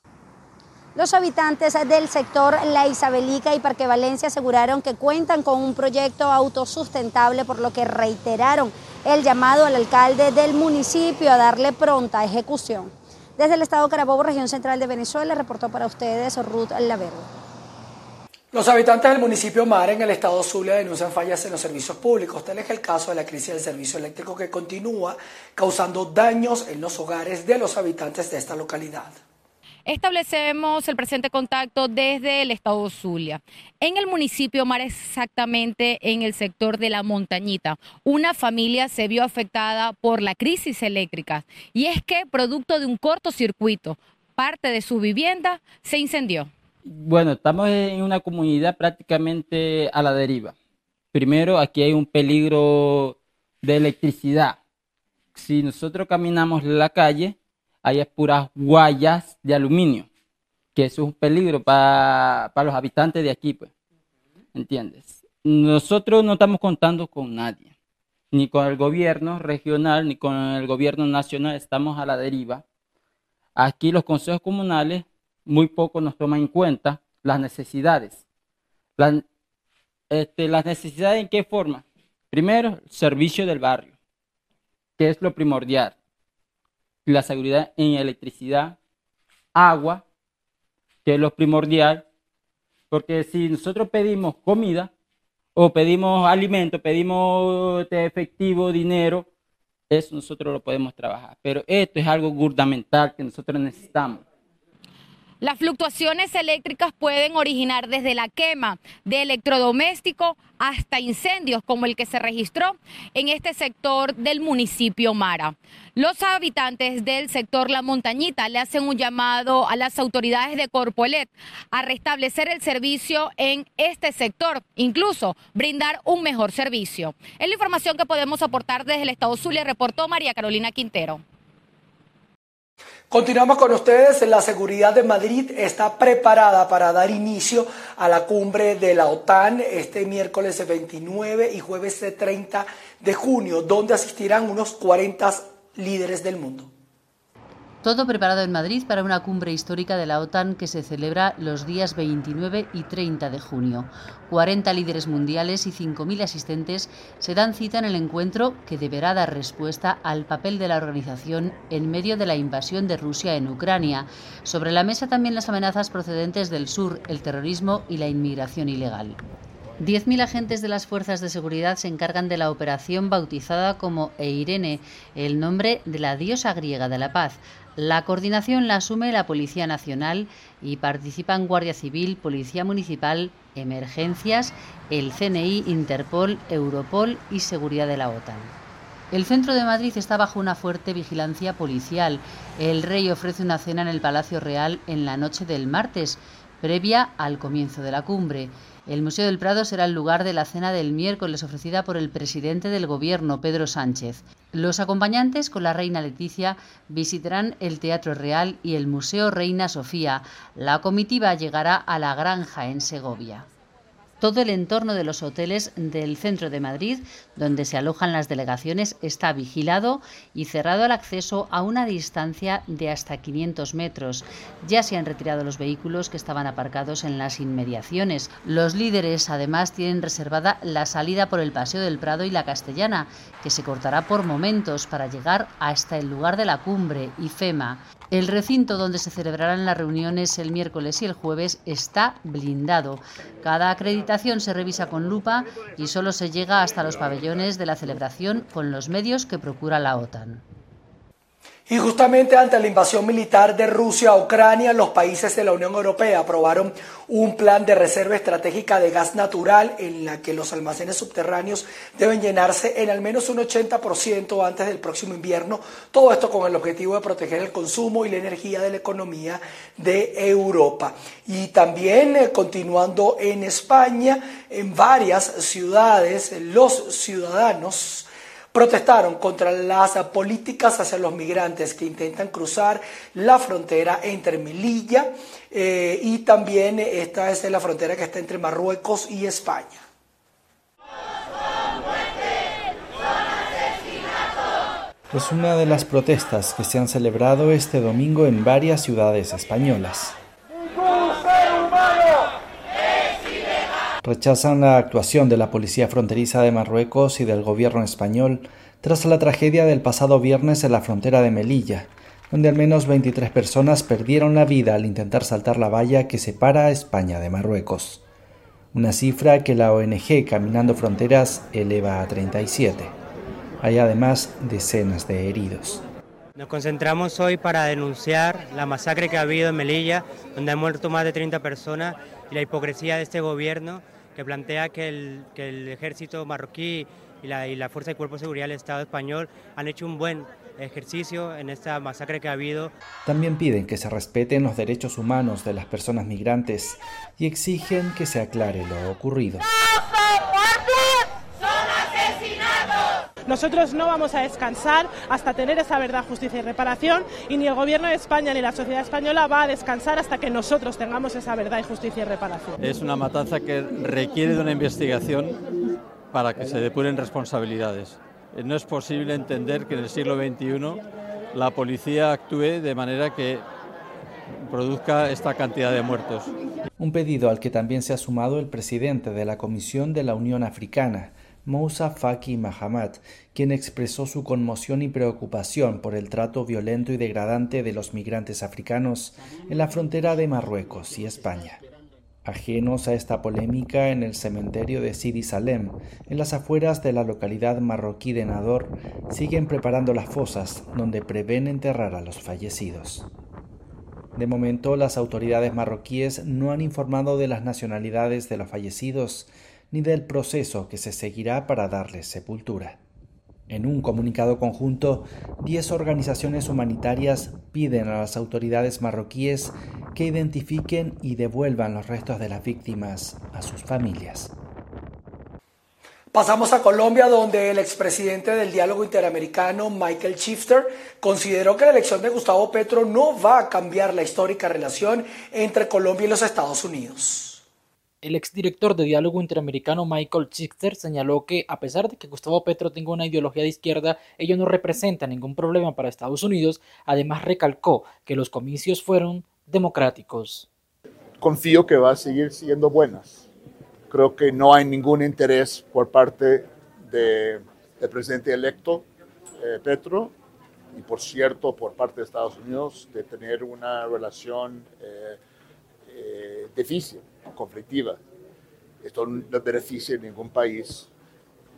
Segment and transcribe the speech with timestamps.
[0.95, 6.25] Los habitantes del sector La Isabelica y Parque Valencia aseguraron que cuentan con un proyecto
[6.25, 8.73] autosustentable, por lo que reiteraron
[9.05, 12.91] el llamado al alcalde del municipio a darle pronta ejecución.
[13.37, 17.42] Desde el estado Carabobo, región central de Venezuela, reportó para ustedes Ruth Lavero.
[18.53, 22.45] Los habitantes del municipio Mar en el estado Zulia denuncian fallas en los servicios públicos.
[22.45, 25.17] Tal es el caso de la crisis del servicio eléctrico que continúa
[25.55, 29.11] causando daños en los hogares de los habitantes de esta localidad.
[29.87, 33.41] Establecemos el presente contacto desde el estado Zulia.
[33.81, 39.25] En el municipio Mar, exactamente en el sector de la montañita, una familia se vio
[39.25, 41.47] afectada por la crisis eléctrica.
[41.73, 43.97] Y es que, producto de un cortocircuito,
[44.35, 46.51] parte de su vivienda se incendió.
[46.85, 50.55] Bueno, estamos en una comunidad prácticamente a la deriva.
[51.13, 53.21] Primero, aquí hay un peligro
[53.61, 54.59] de electricidad.
[55.35, 57.39] Si nosotros caminamos la calle,
[57.83, 60.09] hay puras guayas de aluminio,
[60.75, 63.71] que eso es un peligro para, los habitantes de aquí, pues.
[64.53, 65.27] ¿Entiendes?
[65.45, 67.79] Nosotros no estamos contando con nadie,
[68.31, 72.65] ni con el gobierno regional, ni con el gobierno nacional, estamos a la deriva.
[73.55, 75.05] Aquí los consejos comunales
[75.45, 78.27] muy poco nos toman en cuenta las necesidades.
[80.09, 81.85] Este, las necesidades en qué forma?
[82.31, 83.97] Primero, el servicio del barrio,
[84.97, 85.97] que es lo primordial.
[87.05, 88.79] La seguridad en electricidad,
[89.53, 90.05] agua,
[91.05, 92.07] que es lo primordial,
[92.89, 94.93] porque si nosotros pedimos comida
[95.55, 99.27] o pedimos alimento, pedimos efectivo, dinero,
[99.89, 101.37] eso nosotros lo podemos trabajar.
[101.43, 104.32] Pero esto es algo gubernamental que nosotros necesitamos.
[105.43, 112.07] Las fluctuaciones eléctricas pueden originar desde la quema de electrodoméstico hasta incendios como el que
[112.07, 112.77] se registró
[113.13, 115.57] en este sector del municipio Mara.
[115.97, 121.29] Los habitantes del sector La Montañita le hacen un llamado a las autoridades de Corpoelet
[121.73, 127.17] a restablecer el servicio en este sector, incluso brindar un mejor servicio.
[127.41, 131.21] Es la información que podemos aportar desde el Estado Zulia, reportó María Carolina Quintero.
[133.13, 134.27] Continuamos con ustedes.
[134.27, 137.67] La seguridad de Madrid está preparada para dar inicio
[137.99, 142.65] a la cumbre de la OTAN este miércoles 29 y jueves 30
[143.01, 145.31] de junio, donde asistirán unos 40
[145.75, 146.71] líderes del mundo.
[147.83, 151.67] Todo preparado en Madrid para una cumbre histórica de la OTAN que se celebra los
[151.67, 153.87] días 29 y 30 de junio.
[154.31, 159.35] 40 líderes mundiales y 5.000 asistentes se dan cita en el encuentro que deberá dar
[159.35, 164.07] respuesta al papel de la organización en medio de la invasión de Rusia en Ucrania.
[164.45, 169.17] Sobre la mesa también las amenazas procedentes del sur, el terrorismo y la inmigración ilegal.
[169.81, 174.79] 10.000 agentes de las fuerzas de seguridad se encargan de la operación bautizada como Eirene,
[175.17, 177.39] el nombre de la diosa griega de la paz.
[177.77, 180.29] La coordinación la asume la Policía Nacional
[180.61, 184.53] y participan Guardia Civil, Policía Municipal, Emergencias,
[184.91, 188.37] el CNI, Interpol, Europol y Seguridad de la OTAN.
[189.11, 192.19] El centro de Madrid está bajo una fuerte vigilancia policial.
[192.59, 196.19] El rey ofrece una cena en el Palacio Real en la noche del martes,
[196.63, 198.49] previa al comienzo de la cumbre.
[198.87, 202.09] El Museo del Prado será el lugar de la cena del miércoles ofrecida por el
[202.09, 204.23] presidente del Gobierno, Pedro Sánchez.
[204.53, 206.57] Los acompañantes con la reina Leticia
[206.89, 210.23] visitarán el Teatro Real y el Museo Reina Sofía.
[210.55, 213.45] La comitiva llegará a la Granja en Segovia.
[214.23, 217.01] Todo el entorno de los hoteles del centro de Madrid,
[217.35, 220.01] donde se alojan las delegaciones, está vigilado
[220.33, 224.25] y cerrado al acceso a una distancia de hasta 500 metros.
[224.69, 228.31] Ya se han retirado los vehículos que estaban aparcados en las inmediaciones.
[228.47, 233.09] Los líderes además tienen reservada la salida por el Paseo del Prado y la Castellana,
[233.43, 237.81] que se cortará por momentos para llegar hasta el lugar de la cumbre, IFEMA.
[238.13, 243.01] El recinto donde se celebrarán las reuniones el miércoles y el jueves está blindado.
[243.43, 245.47] Cada acreditación se revisa con lupa
[245.79, 249.79] y solo se llega hasta los pabellones de la celebración con los medios que procura
[249.79, 250.43] la OTAN.
[251.73, 255.73] Y justamente ante la invasión militar de Rusia a Ucrania, los países de la Unión
[255.73, 256.71] Europea aprobaron
[257.09, 261.65] un plan de reserva estratégica de gas natural en la que los almacenes subterráneos
[261.97, 265.61] deben llenarse en al menos un 80% antes del próximo invierno.
[265.91, 269.41] Todo esto con el objetivo de proteger el consumo y la energía de la economía
[269.79, 270.93] de Europa.
[271.27, 278.09] Y también, eh, continuando en España, en varias ciudades, los ciudadanos
[278.53, 282.81] protestaron contra las políticas hacia los migrantes que intentan cruzar
[283.15, 285.13] la frontera entre Melilla
[285.51, 289.81] eh, y también esta es la frontera que está entre Marruecos y España.
[295.13, 300.15] Es una de las protestas que se han celebrado este domingo en varias ciudades españolas.
[304.03, 308.41] Rechazan la actuación de la Policía Fronteriza de Marruecos y del gobierno español
[308.81, 311.87] tras la tragedia del pasado viernes en la frontera de Melilla,
[312.33, 316.67] donde al menos 23 personas perdieron la vida al intentar saltar la valla que separa
[316.67, 318.03] a España de Marruecos,
[318.75, 322.85] una cifra que la ONG Caminando Fronteras eleva a 37.
[323.61, 325.83] Hay además decenas de heridos.
[326.35, 330.03] Nos concentramos hoy para denunciar la masacre que ha habido en Melilla,
[330.35, 331.95] donde han muerto más de 30 personas
[332.31, 333.83] y la hipocresía de este gobierno
[334.17, 336.87] que plantea que el, ejército marroquí
[337.23, 340.25] y la, Fuerza de Cuerpo de Seguridad del Estado español han hecho un buen
[340.59, 342.73] ejercicio en esta masacre que ha habido.
[343.05, 346.79] También piden que se respeten los derechos humanos de las personas migrantes
[347.19, 349.39] y exigen que se aclare lo ocurrido.
[353.33, 357.55] Nosotros no vamos a descansar hasta tener esa verdad, justicia y reparación y ni el
[357.55, 361.35] gobierno de España ni la sociedad española va a descansar hasta que nosotros tengamos esa
[361.35, 362.63] verdad y justicia y reparación.
[362.63, 365.31] Es una matanza que requiere de una investigación
[366.13, 367.99] para que se depuren responsabilidades.
[368.45, 370.83] No es posible entender que en el siglo XXI
[371.35, 373.39] la policía actúe de manera que
[374.51, 376.25] produzca esta cantidad de muertos.
[376.77, 380.15] Un pedido al que también se ha sumado el presidente de la Comisión de la
[380.15, 381.13] Unión Africana,
[381.45, 382.99] Moussa Faki Mahamat,
[383.35, 388.43] quien expresó su conmoción y preocupación por el trato violento y degradante de los migrantes
[388.43, 389.15] africanos
[389.49, 391.61] en la frontera de Marruecos y España.
[392.25, 395.71] Ajenos a esta polémica, en el cementerio de Sidi Salem,
[396.09, 398.69] en las afueras de la localidad marroquí de Nador,
[399.11, 403.09] siguen preparando las fosas donde prevén enterrar a los fallecidos.
[404.17, 409.27] De momento, las autoridades marroquíes no han informado de las nacionalidades de los fallecidos
[409.73, 412.82] ni del proceso que se seguirá para darles sepultura.
[413.49, 415.05] En un comunicado conjunto,
[415.45, 419.53] 10 organizaciones humanitarias piden a las autoridades marroquíes
[419.95, 424.31] que identifiquen y devuelvan los restos de las víctimas a sus familias.
[426.13, 430.67] Pasamos a Colombia, donde el expresidente del diálogo interamericano, Michael Shifter,
[431.01, 435.69] consideró que la elección de Gustavo Petro no va a cambiar la histórica relación entre
[435.69, 437.32] Colombia y los Estados Unidos.
[438.03, 442.73] El exdirector de Diálogo Interamericano Michael Schichter señaló que, a pesar de que Gustavo Petro
[442.73, 446.61] tenga una ideología de izquierda, ello no representa ningún problema para Estados Unidos.
[446.85, 450.51] Además, recalcó que los comicios fueron democráticos.
[451.21, 453.31] Confío que va a seguir siendo buenas.
[453.89, 456.45] Creo que no hay ningún interés por parte
[456.91, 457.45] del
[457.89, 458.83] presidente electo
[459.45, 460.11] eh, Petro
[460.77, 465.17] y, por cierto, por parte de Estados Unidos de tener una relación eh,
[465.87, 467.01] eh, difícil
[467.35, 467.97] conflictiva.
[468.83, 470.89] Esto no beneficia a ningún país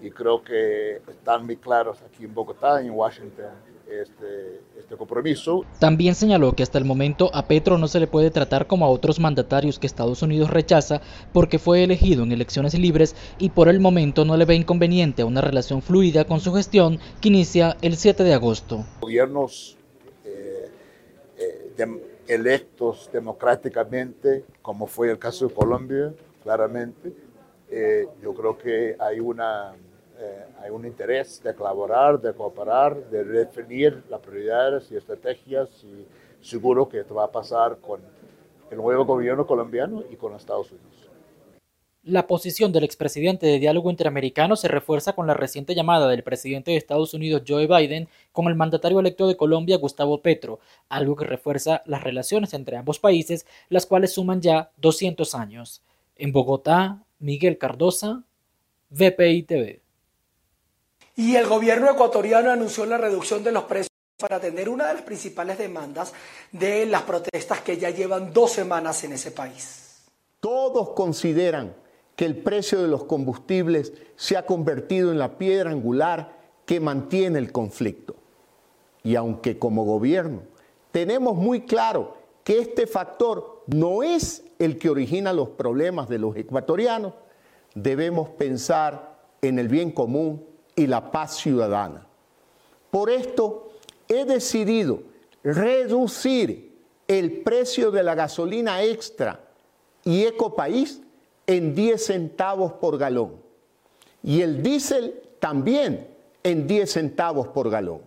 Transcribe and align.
y 0.03 0.11
creo 0.11 0.43
que 0.43 0.97
están 1.09 1.47
muy 1.47 1.57
claros 1.57 2.03
aquí 2.03 2.25
en 2.25 2.35
Bogotá 2.35 2.83
y 2.83 2.87
en 2.87 2.93
Washington 2.93 3.47
este, 3.89 4.61
este 4.79 4.97
compromiso. 4.97 5.65
También 5.79 6.15
señaló 6.15 6.53
que 6.53 6.63
hasta 6.63 6.79
el 6.79 6.85
momento 6.85 7.31
a 7.35 7.47
Petro 7.47 7.79
no 7.79 7.89
se 7.89 8.01
le 8.01 8.07
puede 8.07 8.31
tratar 8.31 8.67
como 8.67 8.85
a 8.85 8.89
otros 8.89 9.21
mandatarios 9.21 9.79
que 9.79 9.87
Estados 9.87 10.23
Unidos 10.23 10.51
rechaza 10.51 11.01
porque 11.33 11.59
fue 11.59 11.85
elegido 11.85 12.23
en 12.23 12.33
elecciones 12.33 12.79
libres 12.79 13.15
y 13.39 13.51
por 13.51 13.69
el 13.69 13.81
momento 13.81 14.25
no 14.25 14.37
le 14.37 14.45
ve 14.45 14.55
inconveniente 14.55 15.23
a 15.23 15.27
una 15.27 15.41
relación 15.41 15.83
fluida 15.83 16.25
con 16.25 16.41
su 16.41 16.53
gestión 16.55 16.99
que 17.21 17.29
inicia 17.29 17.77
el 17.83 17.97
7 17.97 18.25
de 18.25 18.35
agosto. 18.35 18.85
Gobiernos 19.01 19.77
eh, 20.25 20.54
electos 22.27 23.11
democráticamente, 23.13 24.45
como 24.63 24.87
fue 24.87 25.11
el 25.11 25.19
caso 25.19 25.49
de 25.49 25.55
Colombia, 25.55 26.13
claramente, 26.43 27.13
eh, 27.71 28.07
yo 28.23 28.35
creo 28.35 28.57
que 28.57 28.97
hay, 28.99 29.21
una, 29.21 29.75
eh, 30.19 30.45
hay 30.61 30.71
un 30.71 30.87
interés 30.87 31.43
de 31.43 31.55
colaborar, 31.55 32.21
de 32.21 32.33
cooperar, 32.33 32.97
de 33.11 33.25
definir 33.25 34.03
las 34.09 34.21
prioridades 34.21 34.91
y 34.91 34.97
estrategias 34.97 35.83
y 35.85 36.07
seguro 36.41 36.89
que 36.89 37.01
esto 37.01 37.15
va 37.15 37.25
a 37.25 37.33
pasar 37.33 37.79
con 37.79 38.01
el 38.71 38.77
nuevo 38.77 39.05
gobierno 39.05 39.47
colombiano 39.47 40.03
y 40.11 40.17
con 40.17 40.35
Estados 40.35 40.71
Unidos. 40.71 41.04
La 42.07 42.27
posición 42.27 42.71
del 42.71 42.85
expresidente 42.85 43.47
de 43.47 43.59
Diálogo 43.59 43.88
Interamericano 43.88 44.57
se 44.57 44.69
refuerza 44.69 45.14
con 45.14 45.27
la 45.27 45.33
reciente 45.33 45.75
llamada 45.75 46.07
del 46.07 46.23
presidente 46.23 46.71
de 46.71 46.77
Estados 46.77 47.14
Unidos 47.14 47.45
Joe 47.49 47.67
Biden 47.67 48.11
con 48.31 48.47
el 48.49 48.55
mandatario 48.55 49.01
electo 49.01 49.27
de 49.27 49.38
Colombia 49.38 49.79
Gustavo 49.79 50.21
Petro, 50.21 50.61
algo 50.90 51.17
que 51.17 51.25
refuerza 51.25 51.83
las 51.87 52.05
relaciones 52.05 52.53
entre 52.53 52.77
ambos 52.77 52.99
países, 52.99 53.47
las 53.71 53.87
cuales 53.87 54.12
suman 54.12 54.43
ya 54.43 54.71
200 54.77 55.35
años. 55.35 55.81
En 56.17 56.31
Bogotá, 56.31 57.03
Miguel 57.21 57.57
Cardosa, 57.57 58.23
VPI 58.90 59.43
TV. 59.45 59.81
Y 61.17 61.37
el 61.37 61.47
gobierno 61.47 61.90
ecuatoriano 61.90 62.51
anunció 62.51 62.85
la 62.85 62.99
reducción 62.99 63.43
de 63.43 63.53
los 63.53 63.64
precios 63.64 63.88
para 64.19 64.37
atender 64.37 64.69
una 64.69 64.88
de 64.88 64.95
las 64.95 65.03
principales 65.05 65.57
demandas 65.57 66.12
de 66.53 66.85
las 66.85 67.01
protestas 67.05 67.62
que 67.62 67.79
ya 67.79 67.88
llevan 67.88 68.31
dos 68.35 68.53
semanas 68.53 69.03
en 69.05 69.14
ese 69.14 69.31
país. 69.31 70.03
Todos 70.40 70.90
consideran 70.90 71.84
que 72.16 72.24
el 72.24 72.37
precio 72.37 72.81
de 72.83 72.88
los 72.88 73.05
combustibles 73.05 73.92
se 74.16 74.37
ha 74.37 74.46
convertido 74.46 75.11
en 75.11 75.18
la 75.18 75.37
piedra 75.38 75.70
angular 75.70 76.38
que 76.64 76.81
mantiene 76.81 77.38
el 77.38 77.53
conflicto. 77.53 78.16
Y 79.03 79.16
aunque 79.16 79.59
como 79.59 79.85
gobierno 79.85 80.42
tenemos 80.92 81.37
muy 81.37 81.62
claro 81.62 82.16
que 82.44 82.59
este 82.59 82.87
factor 82.87 83.64
no 83.66 84.03
es 84.03 84.44
el 84.59 84.79
que 84.79 84.90
origina 84.90 85.33
los 85.33 85.48
problemas 85.48 86.09
de 86.09 86.18
los 86.18 86.37
ecuatorianos, 86.37 87.14
debemos 87.74 88.29
pensar 88.31 89.18
en 89.42 89.59
el 89.59 89.68
bien 89.68 89.90
común 89.90 90.44
y 90.77 90.87
la 90.87 91.11
paz 91.11 91.37
ciudadana. 91.37 92.07
Por 92.90 93.11
esto 93.11 93.72
he 94.09 94.24
decidido 94.24 95.03
reducir 95.42 96.79
el 97.09 97.42
precio 97.42 97.90
de 97.90 98.03
la 98.03 98.14
gasolina 98.14 98.83
extra 98.83 99.40
y 100.05 100.24
Ecopaís 100.24 101.00
en 101.47 101.75
10 101.75 102.05
centavos 102.05 102.73
por 102.73 102.99
galón. 102.99 103.43
Y 104.23 104.41
el 104.41 104.63
diésel 104.63 105.21
también 105.39 106.09
en 106.43 106.67
10 106.67 106.91
centavos 106.91 107.49
por 107.49 107.69
galón. 107.71 108.03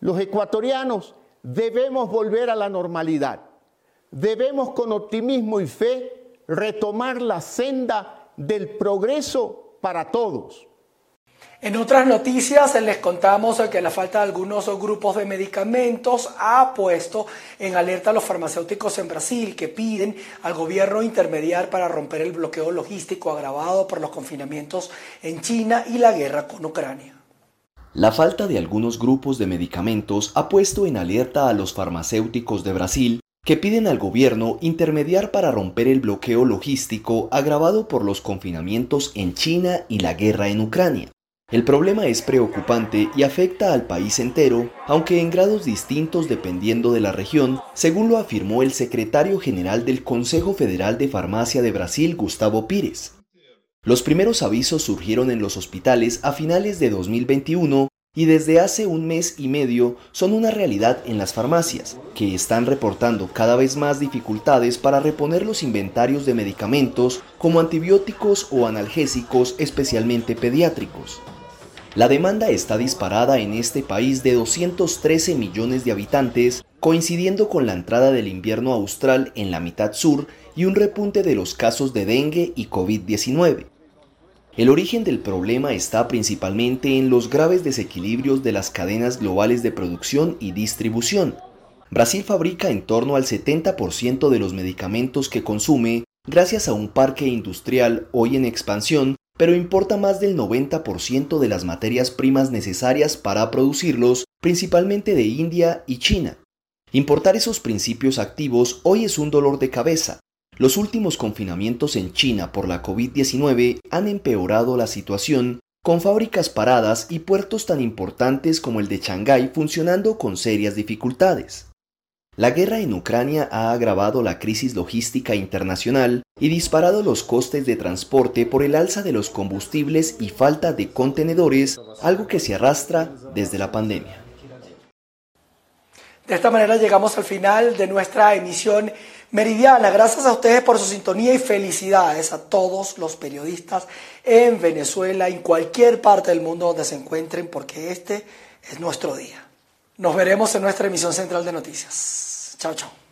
Los 0.00 0.20
ecuatorianos 0.20 1.14
debemos 1.42 2.10
volver 2.10 2.50
a 2.50 2.56
la 2.56 2.68
normalidad. 2.68 3.40
Debemos 4.10 4.70
con 4.70 4.92
optimismo 4.92 5.60
y 5.60 5.66
fe 5.66 6.36
retomar 6.46 7.20
la 7.20 7.40
senda 7.40 8.30
del 8.36 8.70
progreso 8.70 9.76
para 9.80 10.10
todos. 10.12 10.67
En 11.60 11.74
otras 11.74 12.06
noticias 12.06 12.80
les 12.80 12.98
contamos 12.98 13.60
que 13.62 13.82
la 13.82 13.90
falta 13.90 14.18
de 14.18 14.26
algunos 14.26 14.66
grupos 14.78 15.16
de 15.16 15.24
medicamentos 15.24 16.30
ha 16.38 16.72
puesto 16.72 17.26
en 17.58 17.74
alerta 17.74 18.10
a 18.10 18.12
los 18.12 18.22
farmacéuticos 18.22 18.96
en 18.98 19.08
Brasil 19.08 19.56
que 19.56 19.66
piden 19.66 20.14
al 20.44 20.54
gobierno 20.54 21.02
intermediar 21.02 21.68
para 21.68 21.88
romper 21.88 22.20
el 22.20 22.30
bloqueo 22.30 22.70
logístico 22.70 23.32
agravado 23.32 23.88
por 23.88 24.00
los 24.00 24.10
confinamientos 24.10 24.92
en 25.20 25.40
China 25.40 25.82
y 25.88 25.98
la 25.98 26.12
guerra 26.12 26.46
con 26.46 26.64
Ucrania. 26.64 27.16
La 27.92 28.12
falta 28.12 28.46
de 28.46 28.56
algunos 28.56 29.00
grupos 29.00 29.36
de 29.38 29.48
medicamentos 29.48 30.30
ha 30.36 30.48
puesto 30.48 30.86
en 30.86 30.96
alerta 30.96 31.48
a 31.48 31.54
los 31.54 31.74
farmacéuticos 31.74 32.62
de 32.62 32.72
Brasil 32.72 33.20
que 33.44 33.56
piden 33.56 33.88
al 33.88 33.98
gobierno 33.98 34.58
intermediar 34.60 35.32
para 35.32 35.50
romper 35.50 35.88
el 35.88 35.98
bloqueo 35.98 36.44
logístico 36.44 37.28
agravado 37.32 37.88
por 37.88 38.04
los 38.04 38.20
confinamientos 38.20 39.10
en 39.16 39.34
China 39.34 39.80
y 39.88 39.98
la 39.98 40.14
guerra 40.14 40.50
en 40.50 40.60
Ucrania. 40.60 41.10
El 41.50 41.64
problema 41.64 42.06
es 42.08 42.20
preocupante 42.20 43.08
y 43.16 43.22
afecta 43.22 43.72
al 43.72 43.86
país 43.86 44.18
entero, 44.18 44.70
aunque 44.86 45.18
en 45.18 45.30
grados 45.30 45.64
distintos 45.64 46.28
dependiendo 46.28 46.92
de 46.92 47.00
la 47.00 47.10
región, 47.10 47.60
según 47.72 48.10
lo 48.10 48.18
afirmó 48.18 48.62
el 48.62 48.70
secretario 48.74 49.40
general 49.40 49.86
del 49.86 50.04
Consejo 50.04 50.52
Federal 50.52 50.98
de 50.98 51.08
Farmacia 51.08 51.62
de 51.62 51.72
Brasil, 51.72 52.16
Gustavo 52.16 52.68
Pires. 52.68 53.14
Los 53.82 54.02
primeros 54.02 54.42
avisos 54.42 54.82
surgieron 54.82 55.30
en 55.30 55.40
los 55.40 55.56
hospitales 55.56 56.20
a 56.22 56.32
finales 56.32 56.80
de 56.80 56.90
2021 56.90 57.88
y 58.14 58.26
desde 58.26 58.60
hace 58.60 58.86
un 58.86 59.06
mes 59.06 59.36
y 59.38 59.48
medio 59.48 59.96
son 60.12 60.34
una 60.34 60.50
realidad 60.50 60.98
en 61.06 61.16
las 61.16 61.32
farmacias, 61.32 61.96
que 62.14 62.34
están 62.34 62.66
reportando 62.66 63.26
cada 63.32 63.56
vez 63.56 63.74
más 63.74 64.00
dificultades 64.00 64.76
para 64.76 65.00
reponer 65.00 65.46
los 65.46 65.62
inventarios 65.62 66.26
de 66.26 66.34
medicamentos 66.34 67.22
como 67.38 67.58
antibióticos 67.58 68.48
o 68.50 68.66
analgésicos 68.66 69.54
especialmente 69.58 70.36
pediátricos. 70.36 71.22
La 71.98 72.06
demanda 72.06 72.48
está 72.48 72.78
disparada 72.78 73.40
en 73.40 73.54
este 73.54 73.82
país 73.82 74.22
de 74.22 74.34
213 74.34 75.34
millones 75.34 75.84
de 75.84 75.90
habitantes, 75.90 76.64
coincidiendo 76.78 77.48
con 77.48 77.66
la 77.66 77.72
entrada 77.72 78.12
del 78.12 78.28
invierno 78.28 78.72
austral 78.72 79.32
en 79.34 79.50
la 79.50 79.58
mitad 79.58 79.92
sur 79.94 80.28
y 80.54 80.66
un 80.66 80.76
repunte 80.76 81.24
de 81.24 81.34
los 81.34 81.54
casos 81.54 81.92
de 81.92 82.06
dengue 82.06 82.52
y 82.54 82.68
COVID-19. 82.68 83.66
El 84.56 84.68
origen 84.68 85.02
del 85.02 85.18
problema 85.18 85.72
está 85.72 86.06
principalmente 86.06 86.98
en 86.98 87.10
los 87.10 87.30
graves 87.30 87.64
desequilibrios 87.64 88.44
de 88.44 88.52
las 88.52 88.70
cadenas 88.70 89.18
globales 89.18 89.64
de 89.64 89.72
producción 89.72 90.36
y 90.38 90.52
distribución. 90.52 91.34
Brasil 91.90 92.22
fabrica 92.22 92.70
en 92.70 92.82
torno 92.82 93.16
al 93.16 93.24
70% 93.24 94.28
de 94.28 94.38
los 94.38 94.54
medicamentos 94.54 95.28
que 95.28 95.42
consume 95.42 96.04
gracias 96.28 96.68
a 96.68 96.74
un 96.74 96.90
parque 96.90 97.26
industrial 97.26 98.06
hoy 98.12 98.36
en 98.36 98.44
expansión, 98.44 99.16
pero 99.38 99.54
importa 99.54 99.96
más 99.96 100.20
del 100.20 100.36
90% 100.36 101.38
de 101.38 101.48
las 101.48 101.64
materias 101.64 102.10
primas 102.10 102.50
necesarias 102.50 103.16
para 103.16 103.50
producirlos, 103.50 104.26
principalmente 104.42 105.14
de 105.14 105.22
India 105.22 105.84
y 105.86 105.96
China. 105.96 106.36
Importar 106.92 107.36
esos 107.36 107.60
principios 107.60 108.18
activos 108.18 108.80
hoy 108.82 109.06
es 109.06 109.18
un 109.18 109.30
dolor 109.30 109.58
de 109.58 109.70
cabeza, 109.70 110.20
los 110.58 110.76
últimos 110.76 111.16
confinamientos 111.16 111.94
en 111.94 112.12
China 112.12 112.50
por 112.50 112.66
la 112.66 112.82
COVID-19 112.82 113.78
han 113.92 114.08
empeorado 114.08 114.76
la 114.76 114.88
situación, 114.88 115.60
con 115.84 116.00
fábricas 116.00 116.50
paradas 116.50 117.06
y 117.10 117.20
puertos 117.20 117.64
tan 117.64 117.80
importantes 117.80 118.60
como 118.60 118.80
el 118.80 118.88
de 118.88 118.98
Shanghái 118.98 119.52
funcionando 119.54 120.18
con 120.18 120.36
serias 120.36 120.74
dificultades. 120.74 121.67
La 122.38 122.52
guerra 122.52 122.78
en 122.78 122.94
Ucrania 122.94 123.48
ha 123.50 123.72
agravado 123.72 124.22
la 124.22 124.38
crisis 124.38 124.76
logística 124.76 125.34
internacional 125.34 126.22
y 126.38 126.48
disparado 126.48 127.02
los 127.02 127.24
costes 127.24 127.66
de 127.66 127.74
transporte 127.74 128.46
por 128.46 128.62
el 128.62 128.76
alza 128.76 129.02
de 129.02 129.10
los 129.10 129.28
combustibles 129.28 130.14
y 130.20 130.28
falta 130.28 130.72
de 130.72 130.92
contenedores, 130.92 131.80
algo 132.00 132.28
que 132.28 132.38
se 132.38 132.54
arrastra 132.54 133.10
desde 133.34 133.58
la 133.58 133.72
pandemia. 133.72 134.22
De 136.28 136.34
esta 136.36 136.52
manera 136.52 136.76
llegamos 136.76 137.18
al 137.18 137.24
final 137.24 137.76
de 137.76 137.88
nuestra 137.88 138.36
emisión 138.36 138.92
Meridiana, 139.32 139.90
gracias 139.90 140.24
a 140.24 140.32
ustedes 140.32 140.62
por 140.62 140.78
su 140.78 140.84
sintonía 140.84 141.34
y 141.34 141.38
felicidades 141.38 142.32
a 142.32 142.48
todos 142.48 142.98
los 142.98 143.16
periodistas 143.16 143.88
en 144.22 144.60
Venezuela, 144.60 145.26
en 145.26 145.40
cualquier 145.40 146.00
parte 146.00 146.30
del 146.30 146.40
mundo 146.40 146.68
donde 146.68 146.84
se 146.84 146.94
encuentren, 146.94 147.48
porque 147.48 147.90
este 147.90 148.24
es 148.70 148.78
nuestro 148.78 149.16
día. 149.16 149.47
Nos 149.98 150.14
veremos 150.14 150.54
en 150.54 150.62
nuestra 150.62 150.86
emisión 150.86 151.12
central 151.12 151.44
de 151.44 151.52
noticias. 151.52 152.54
Chao, 152.58 152.72
chao. 152.74 153.07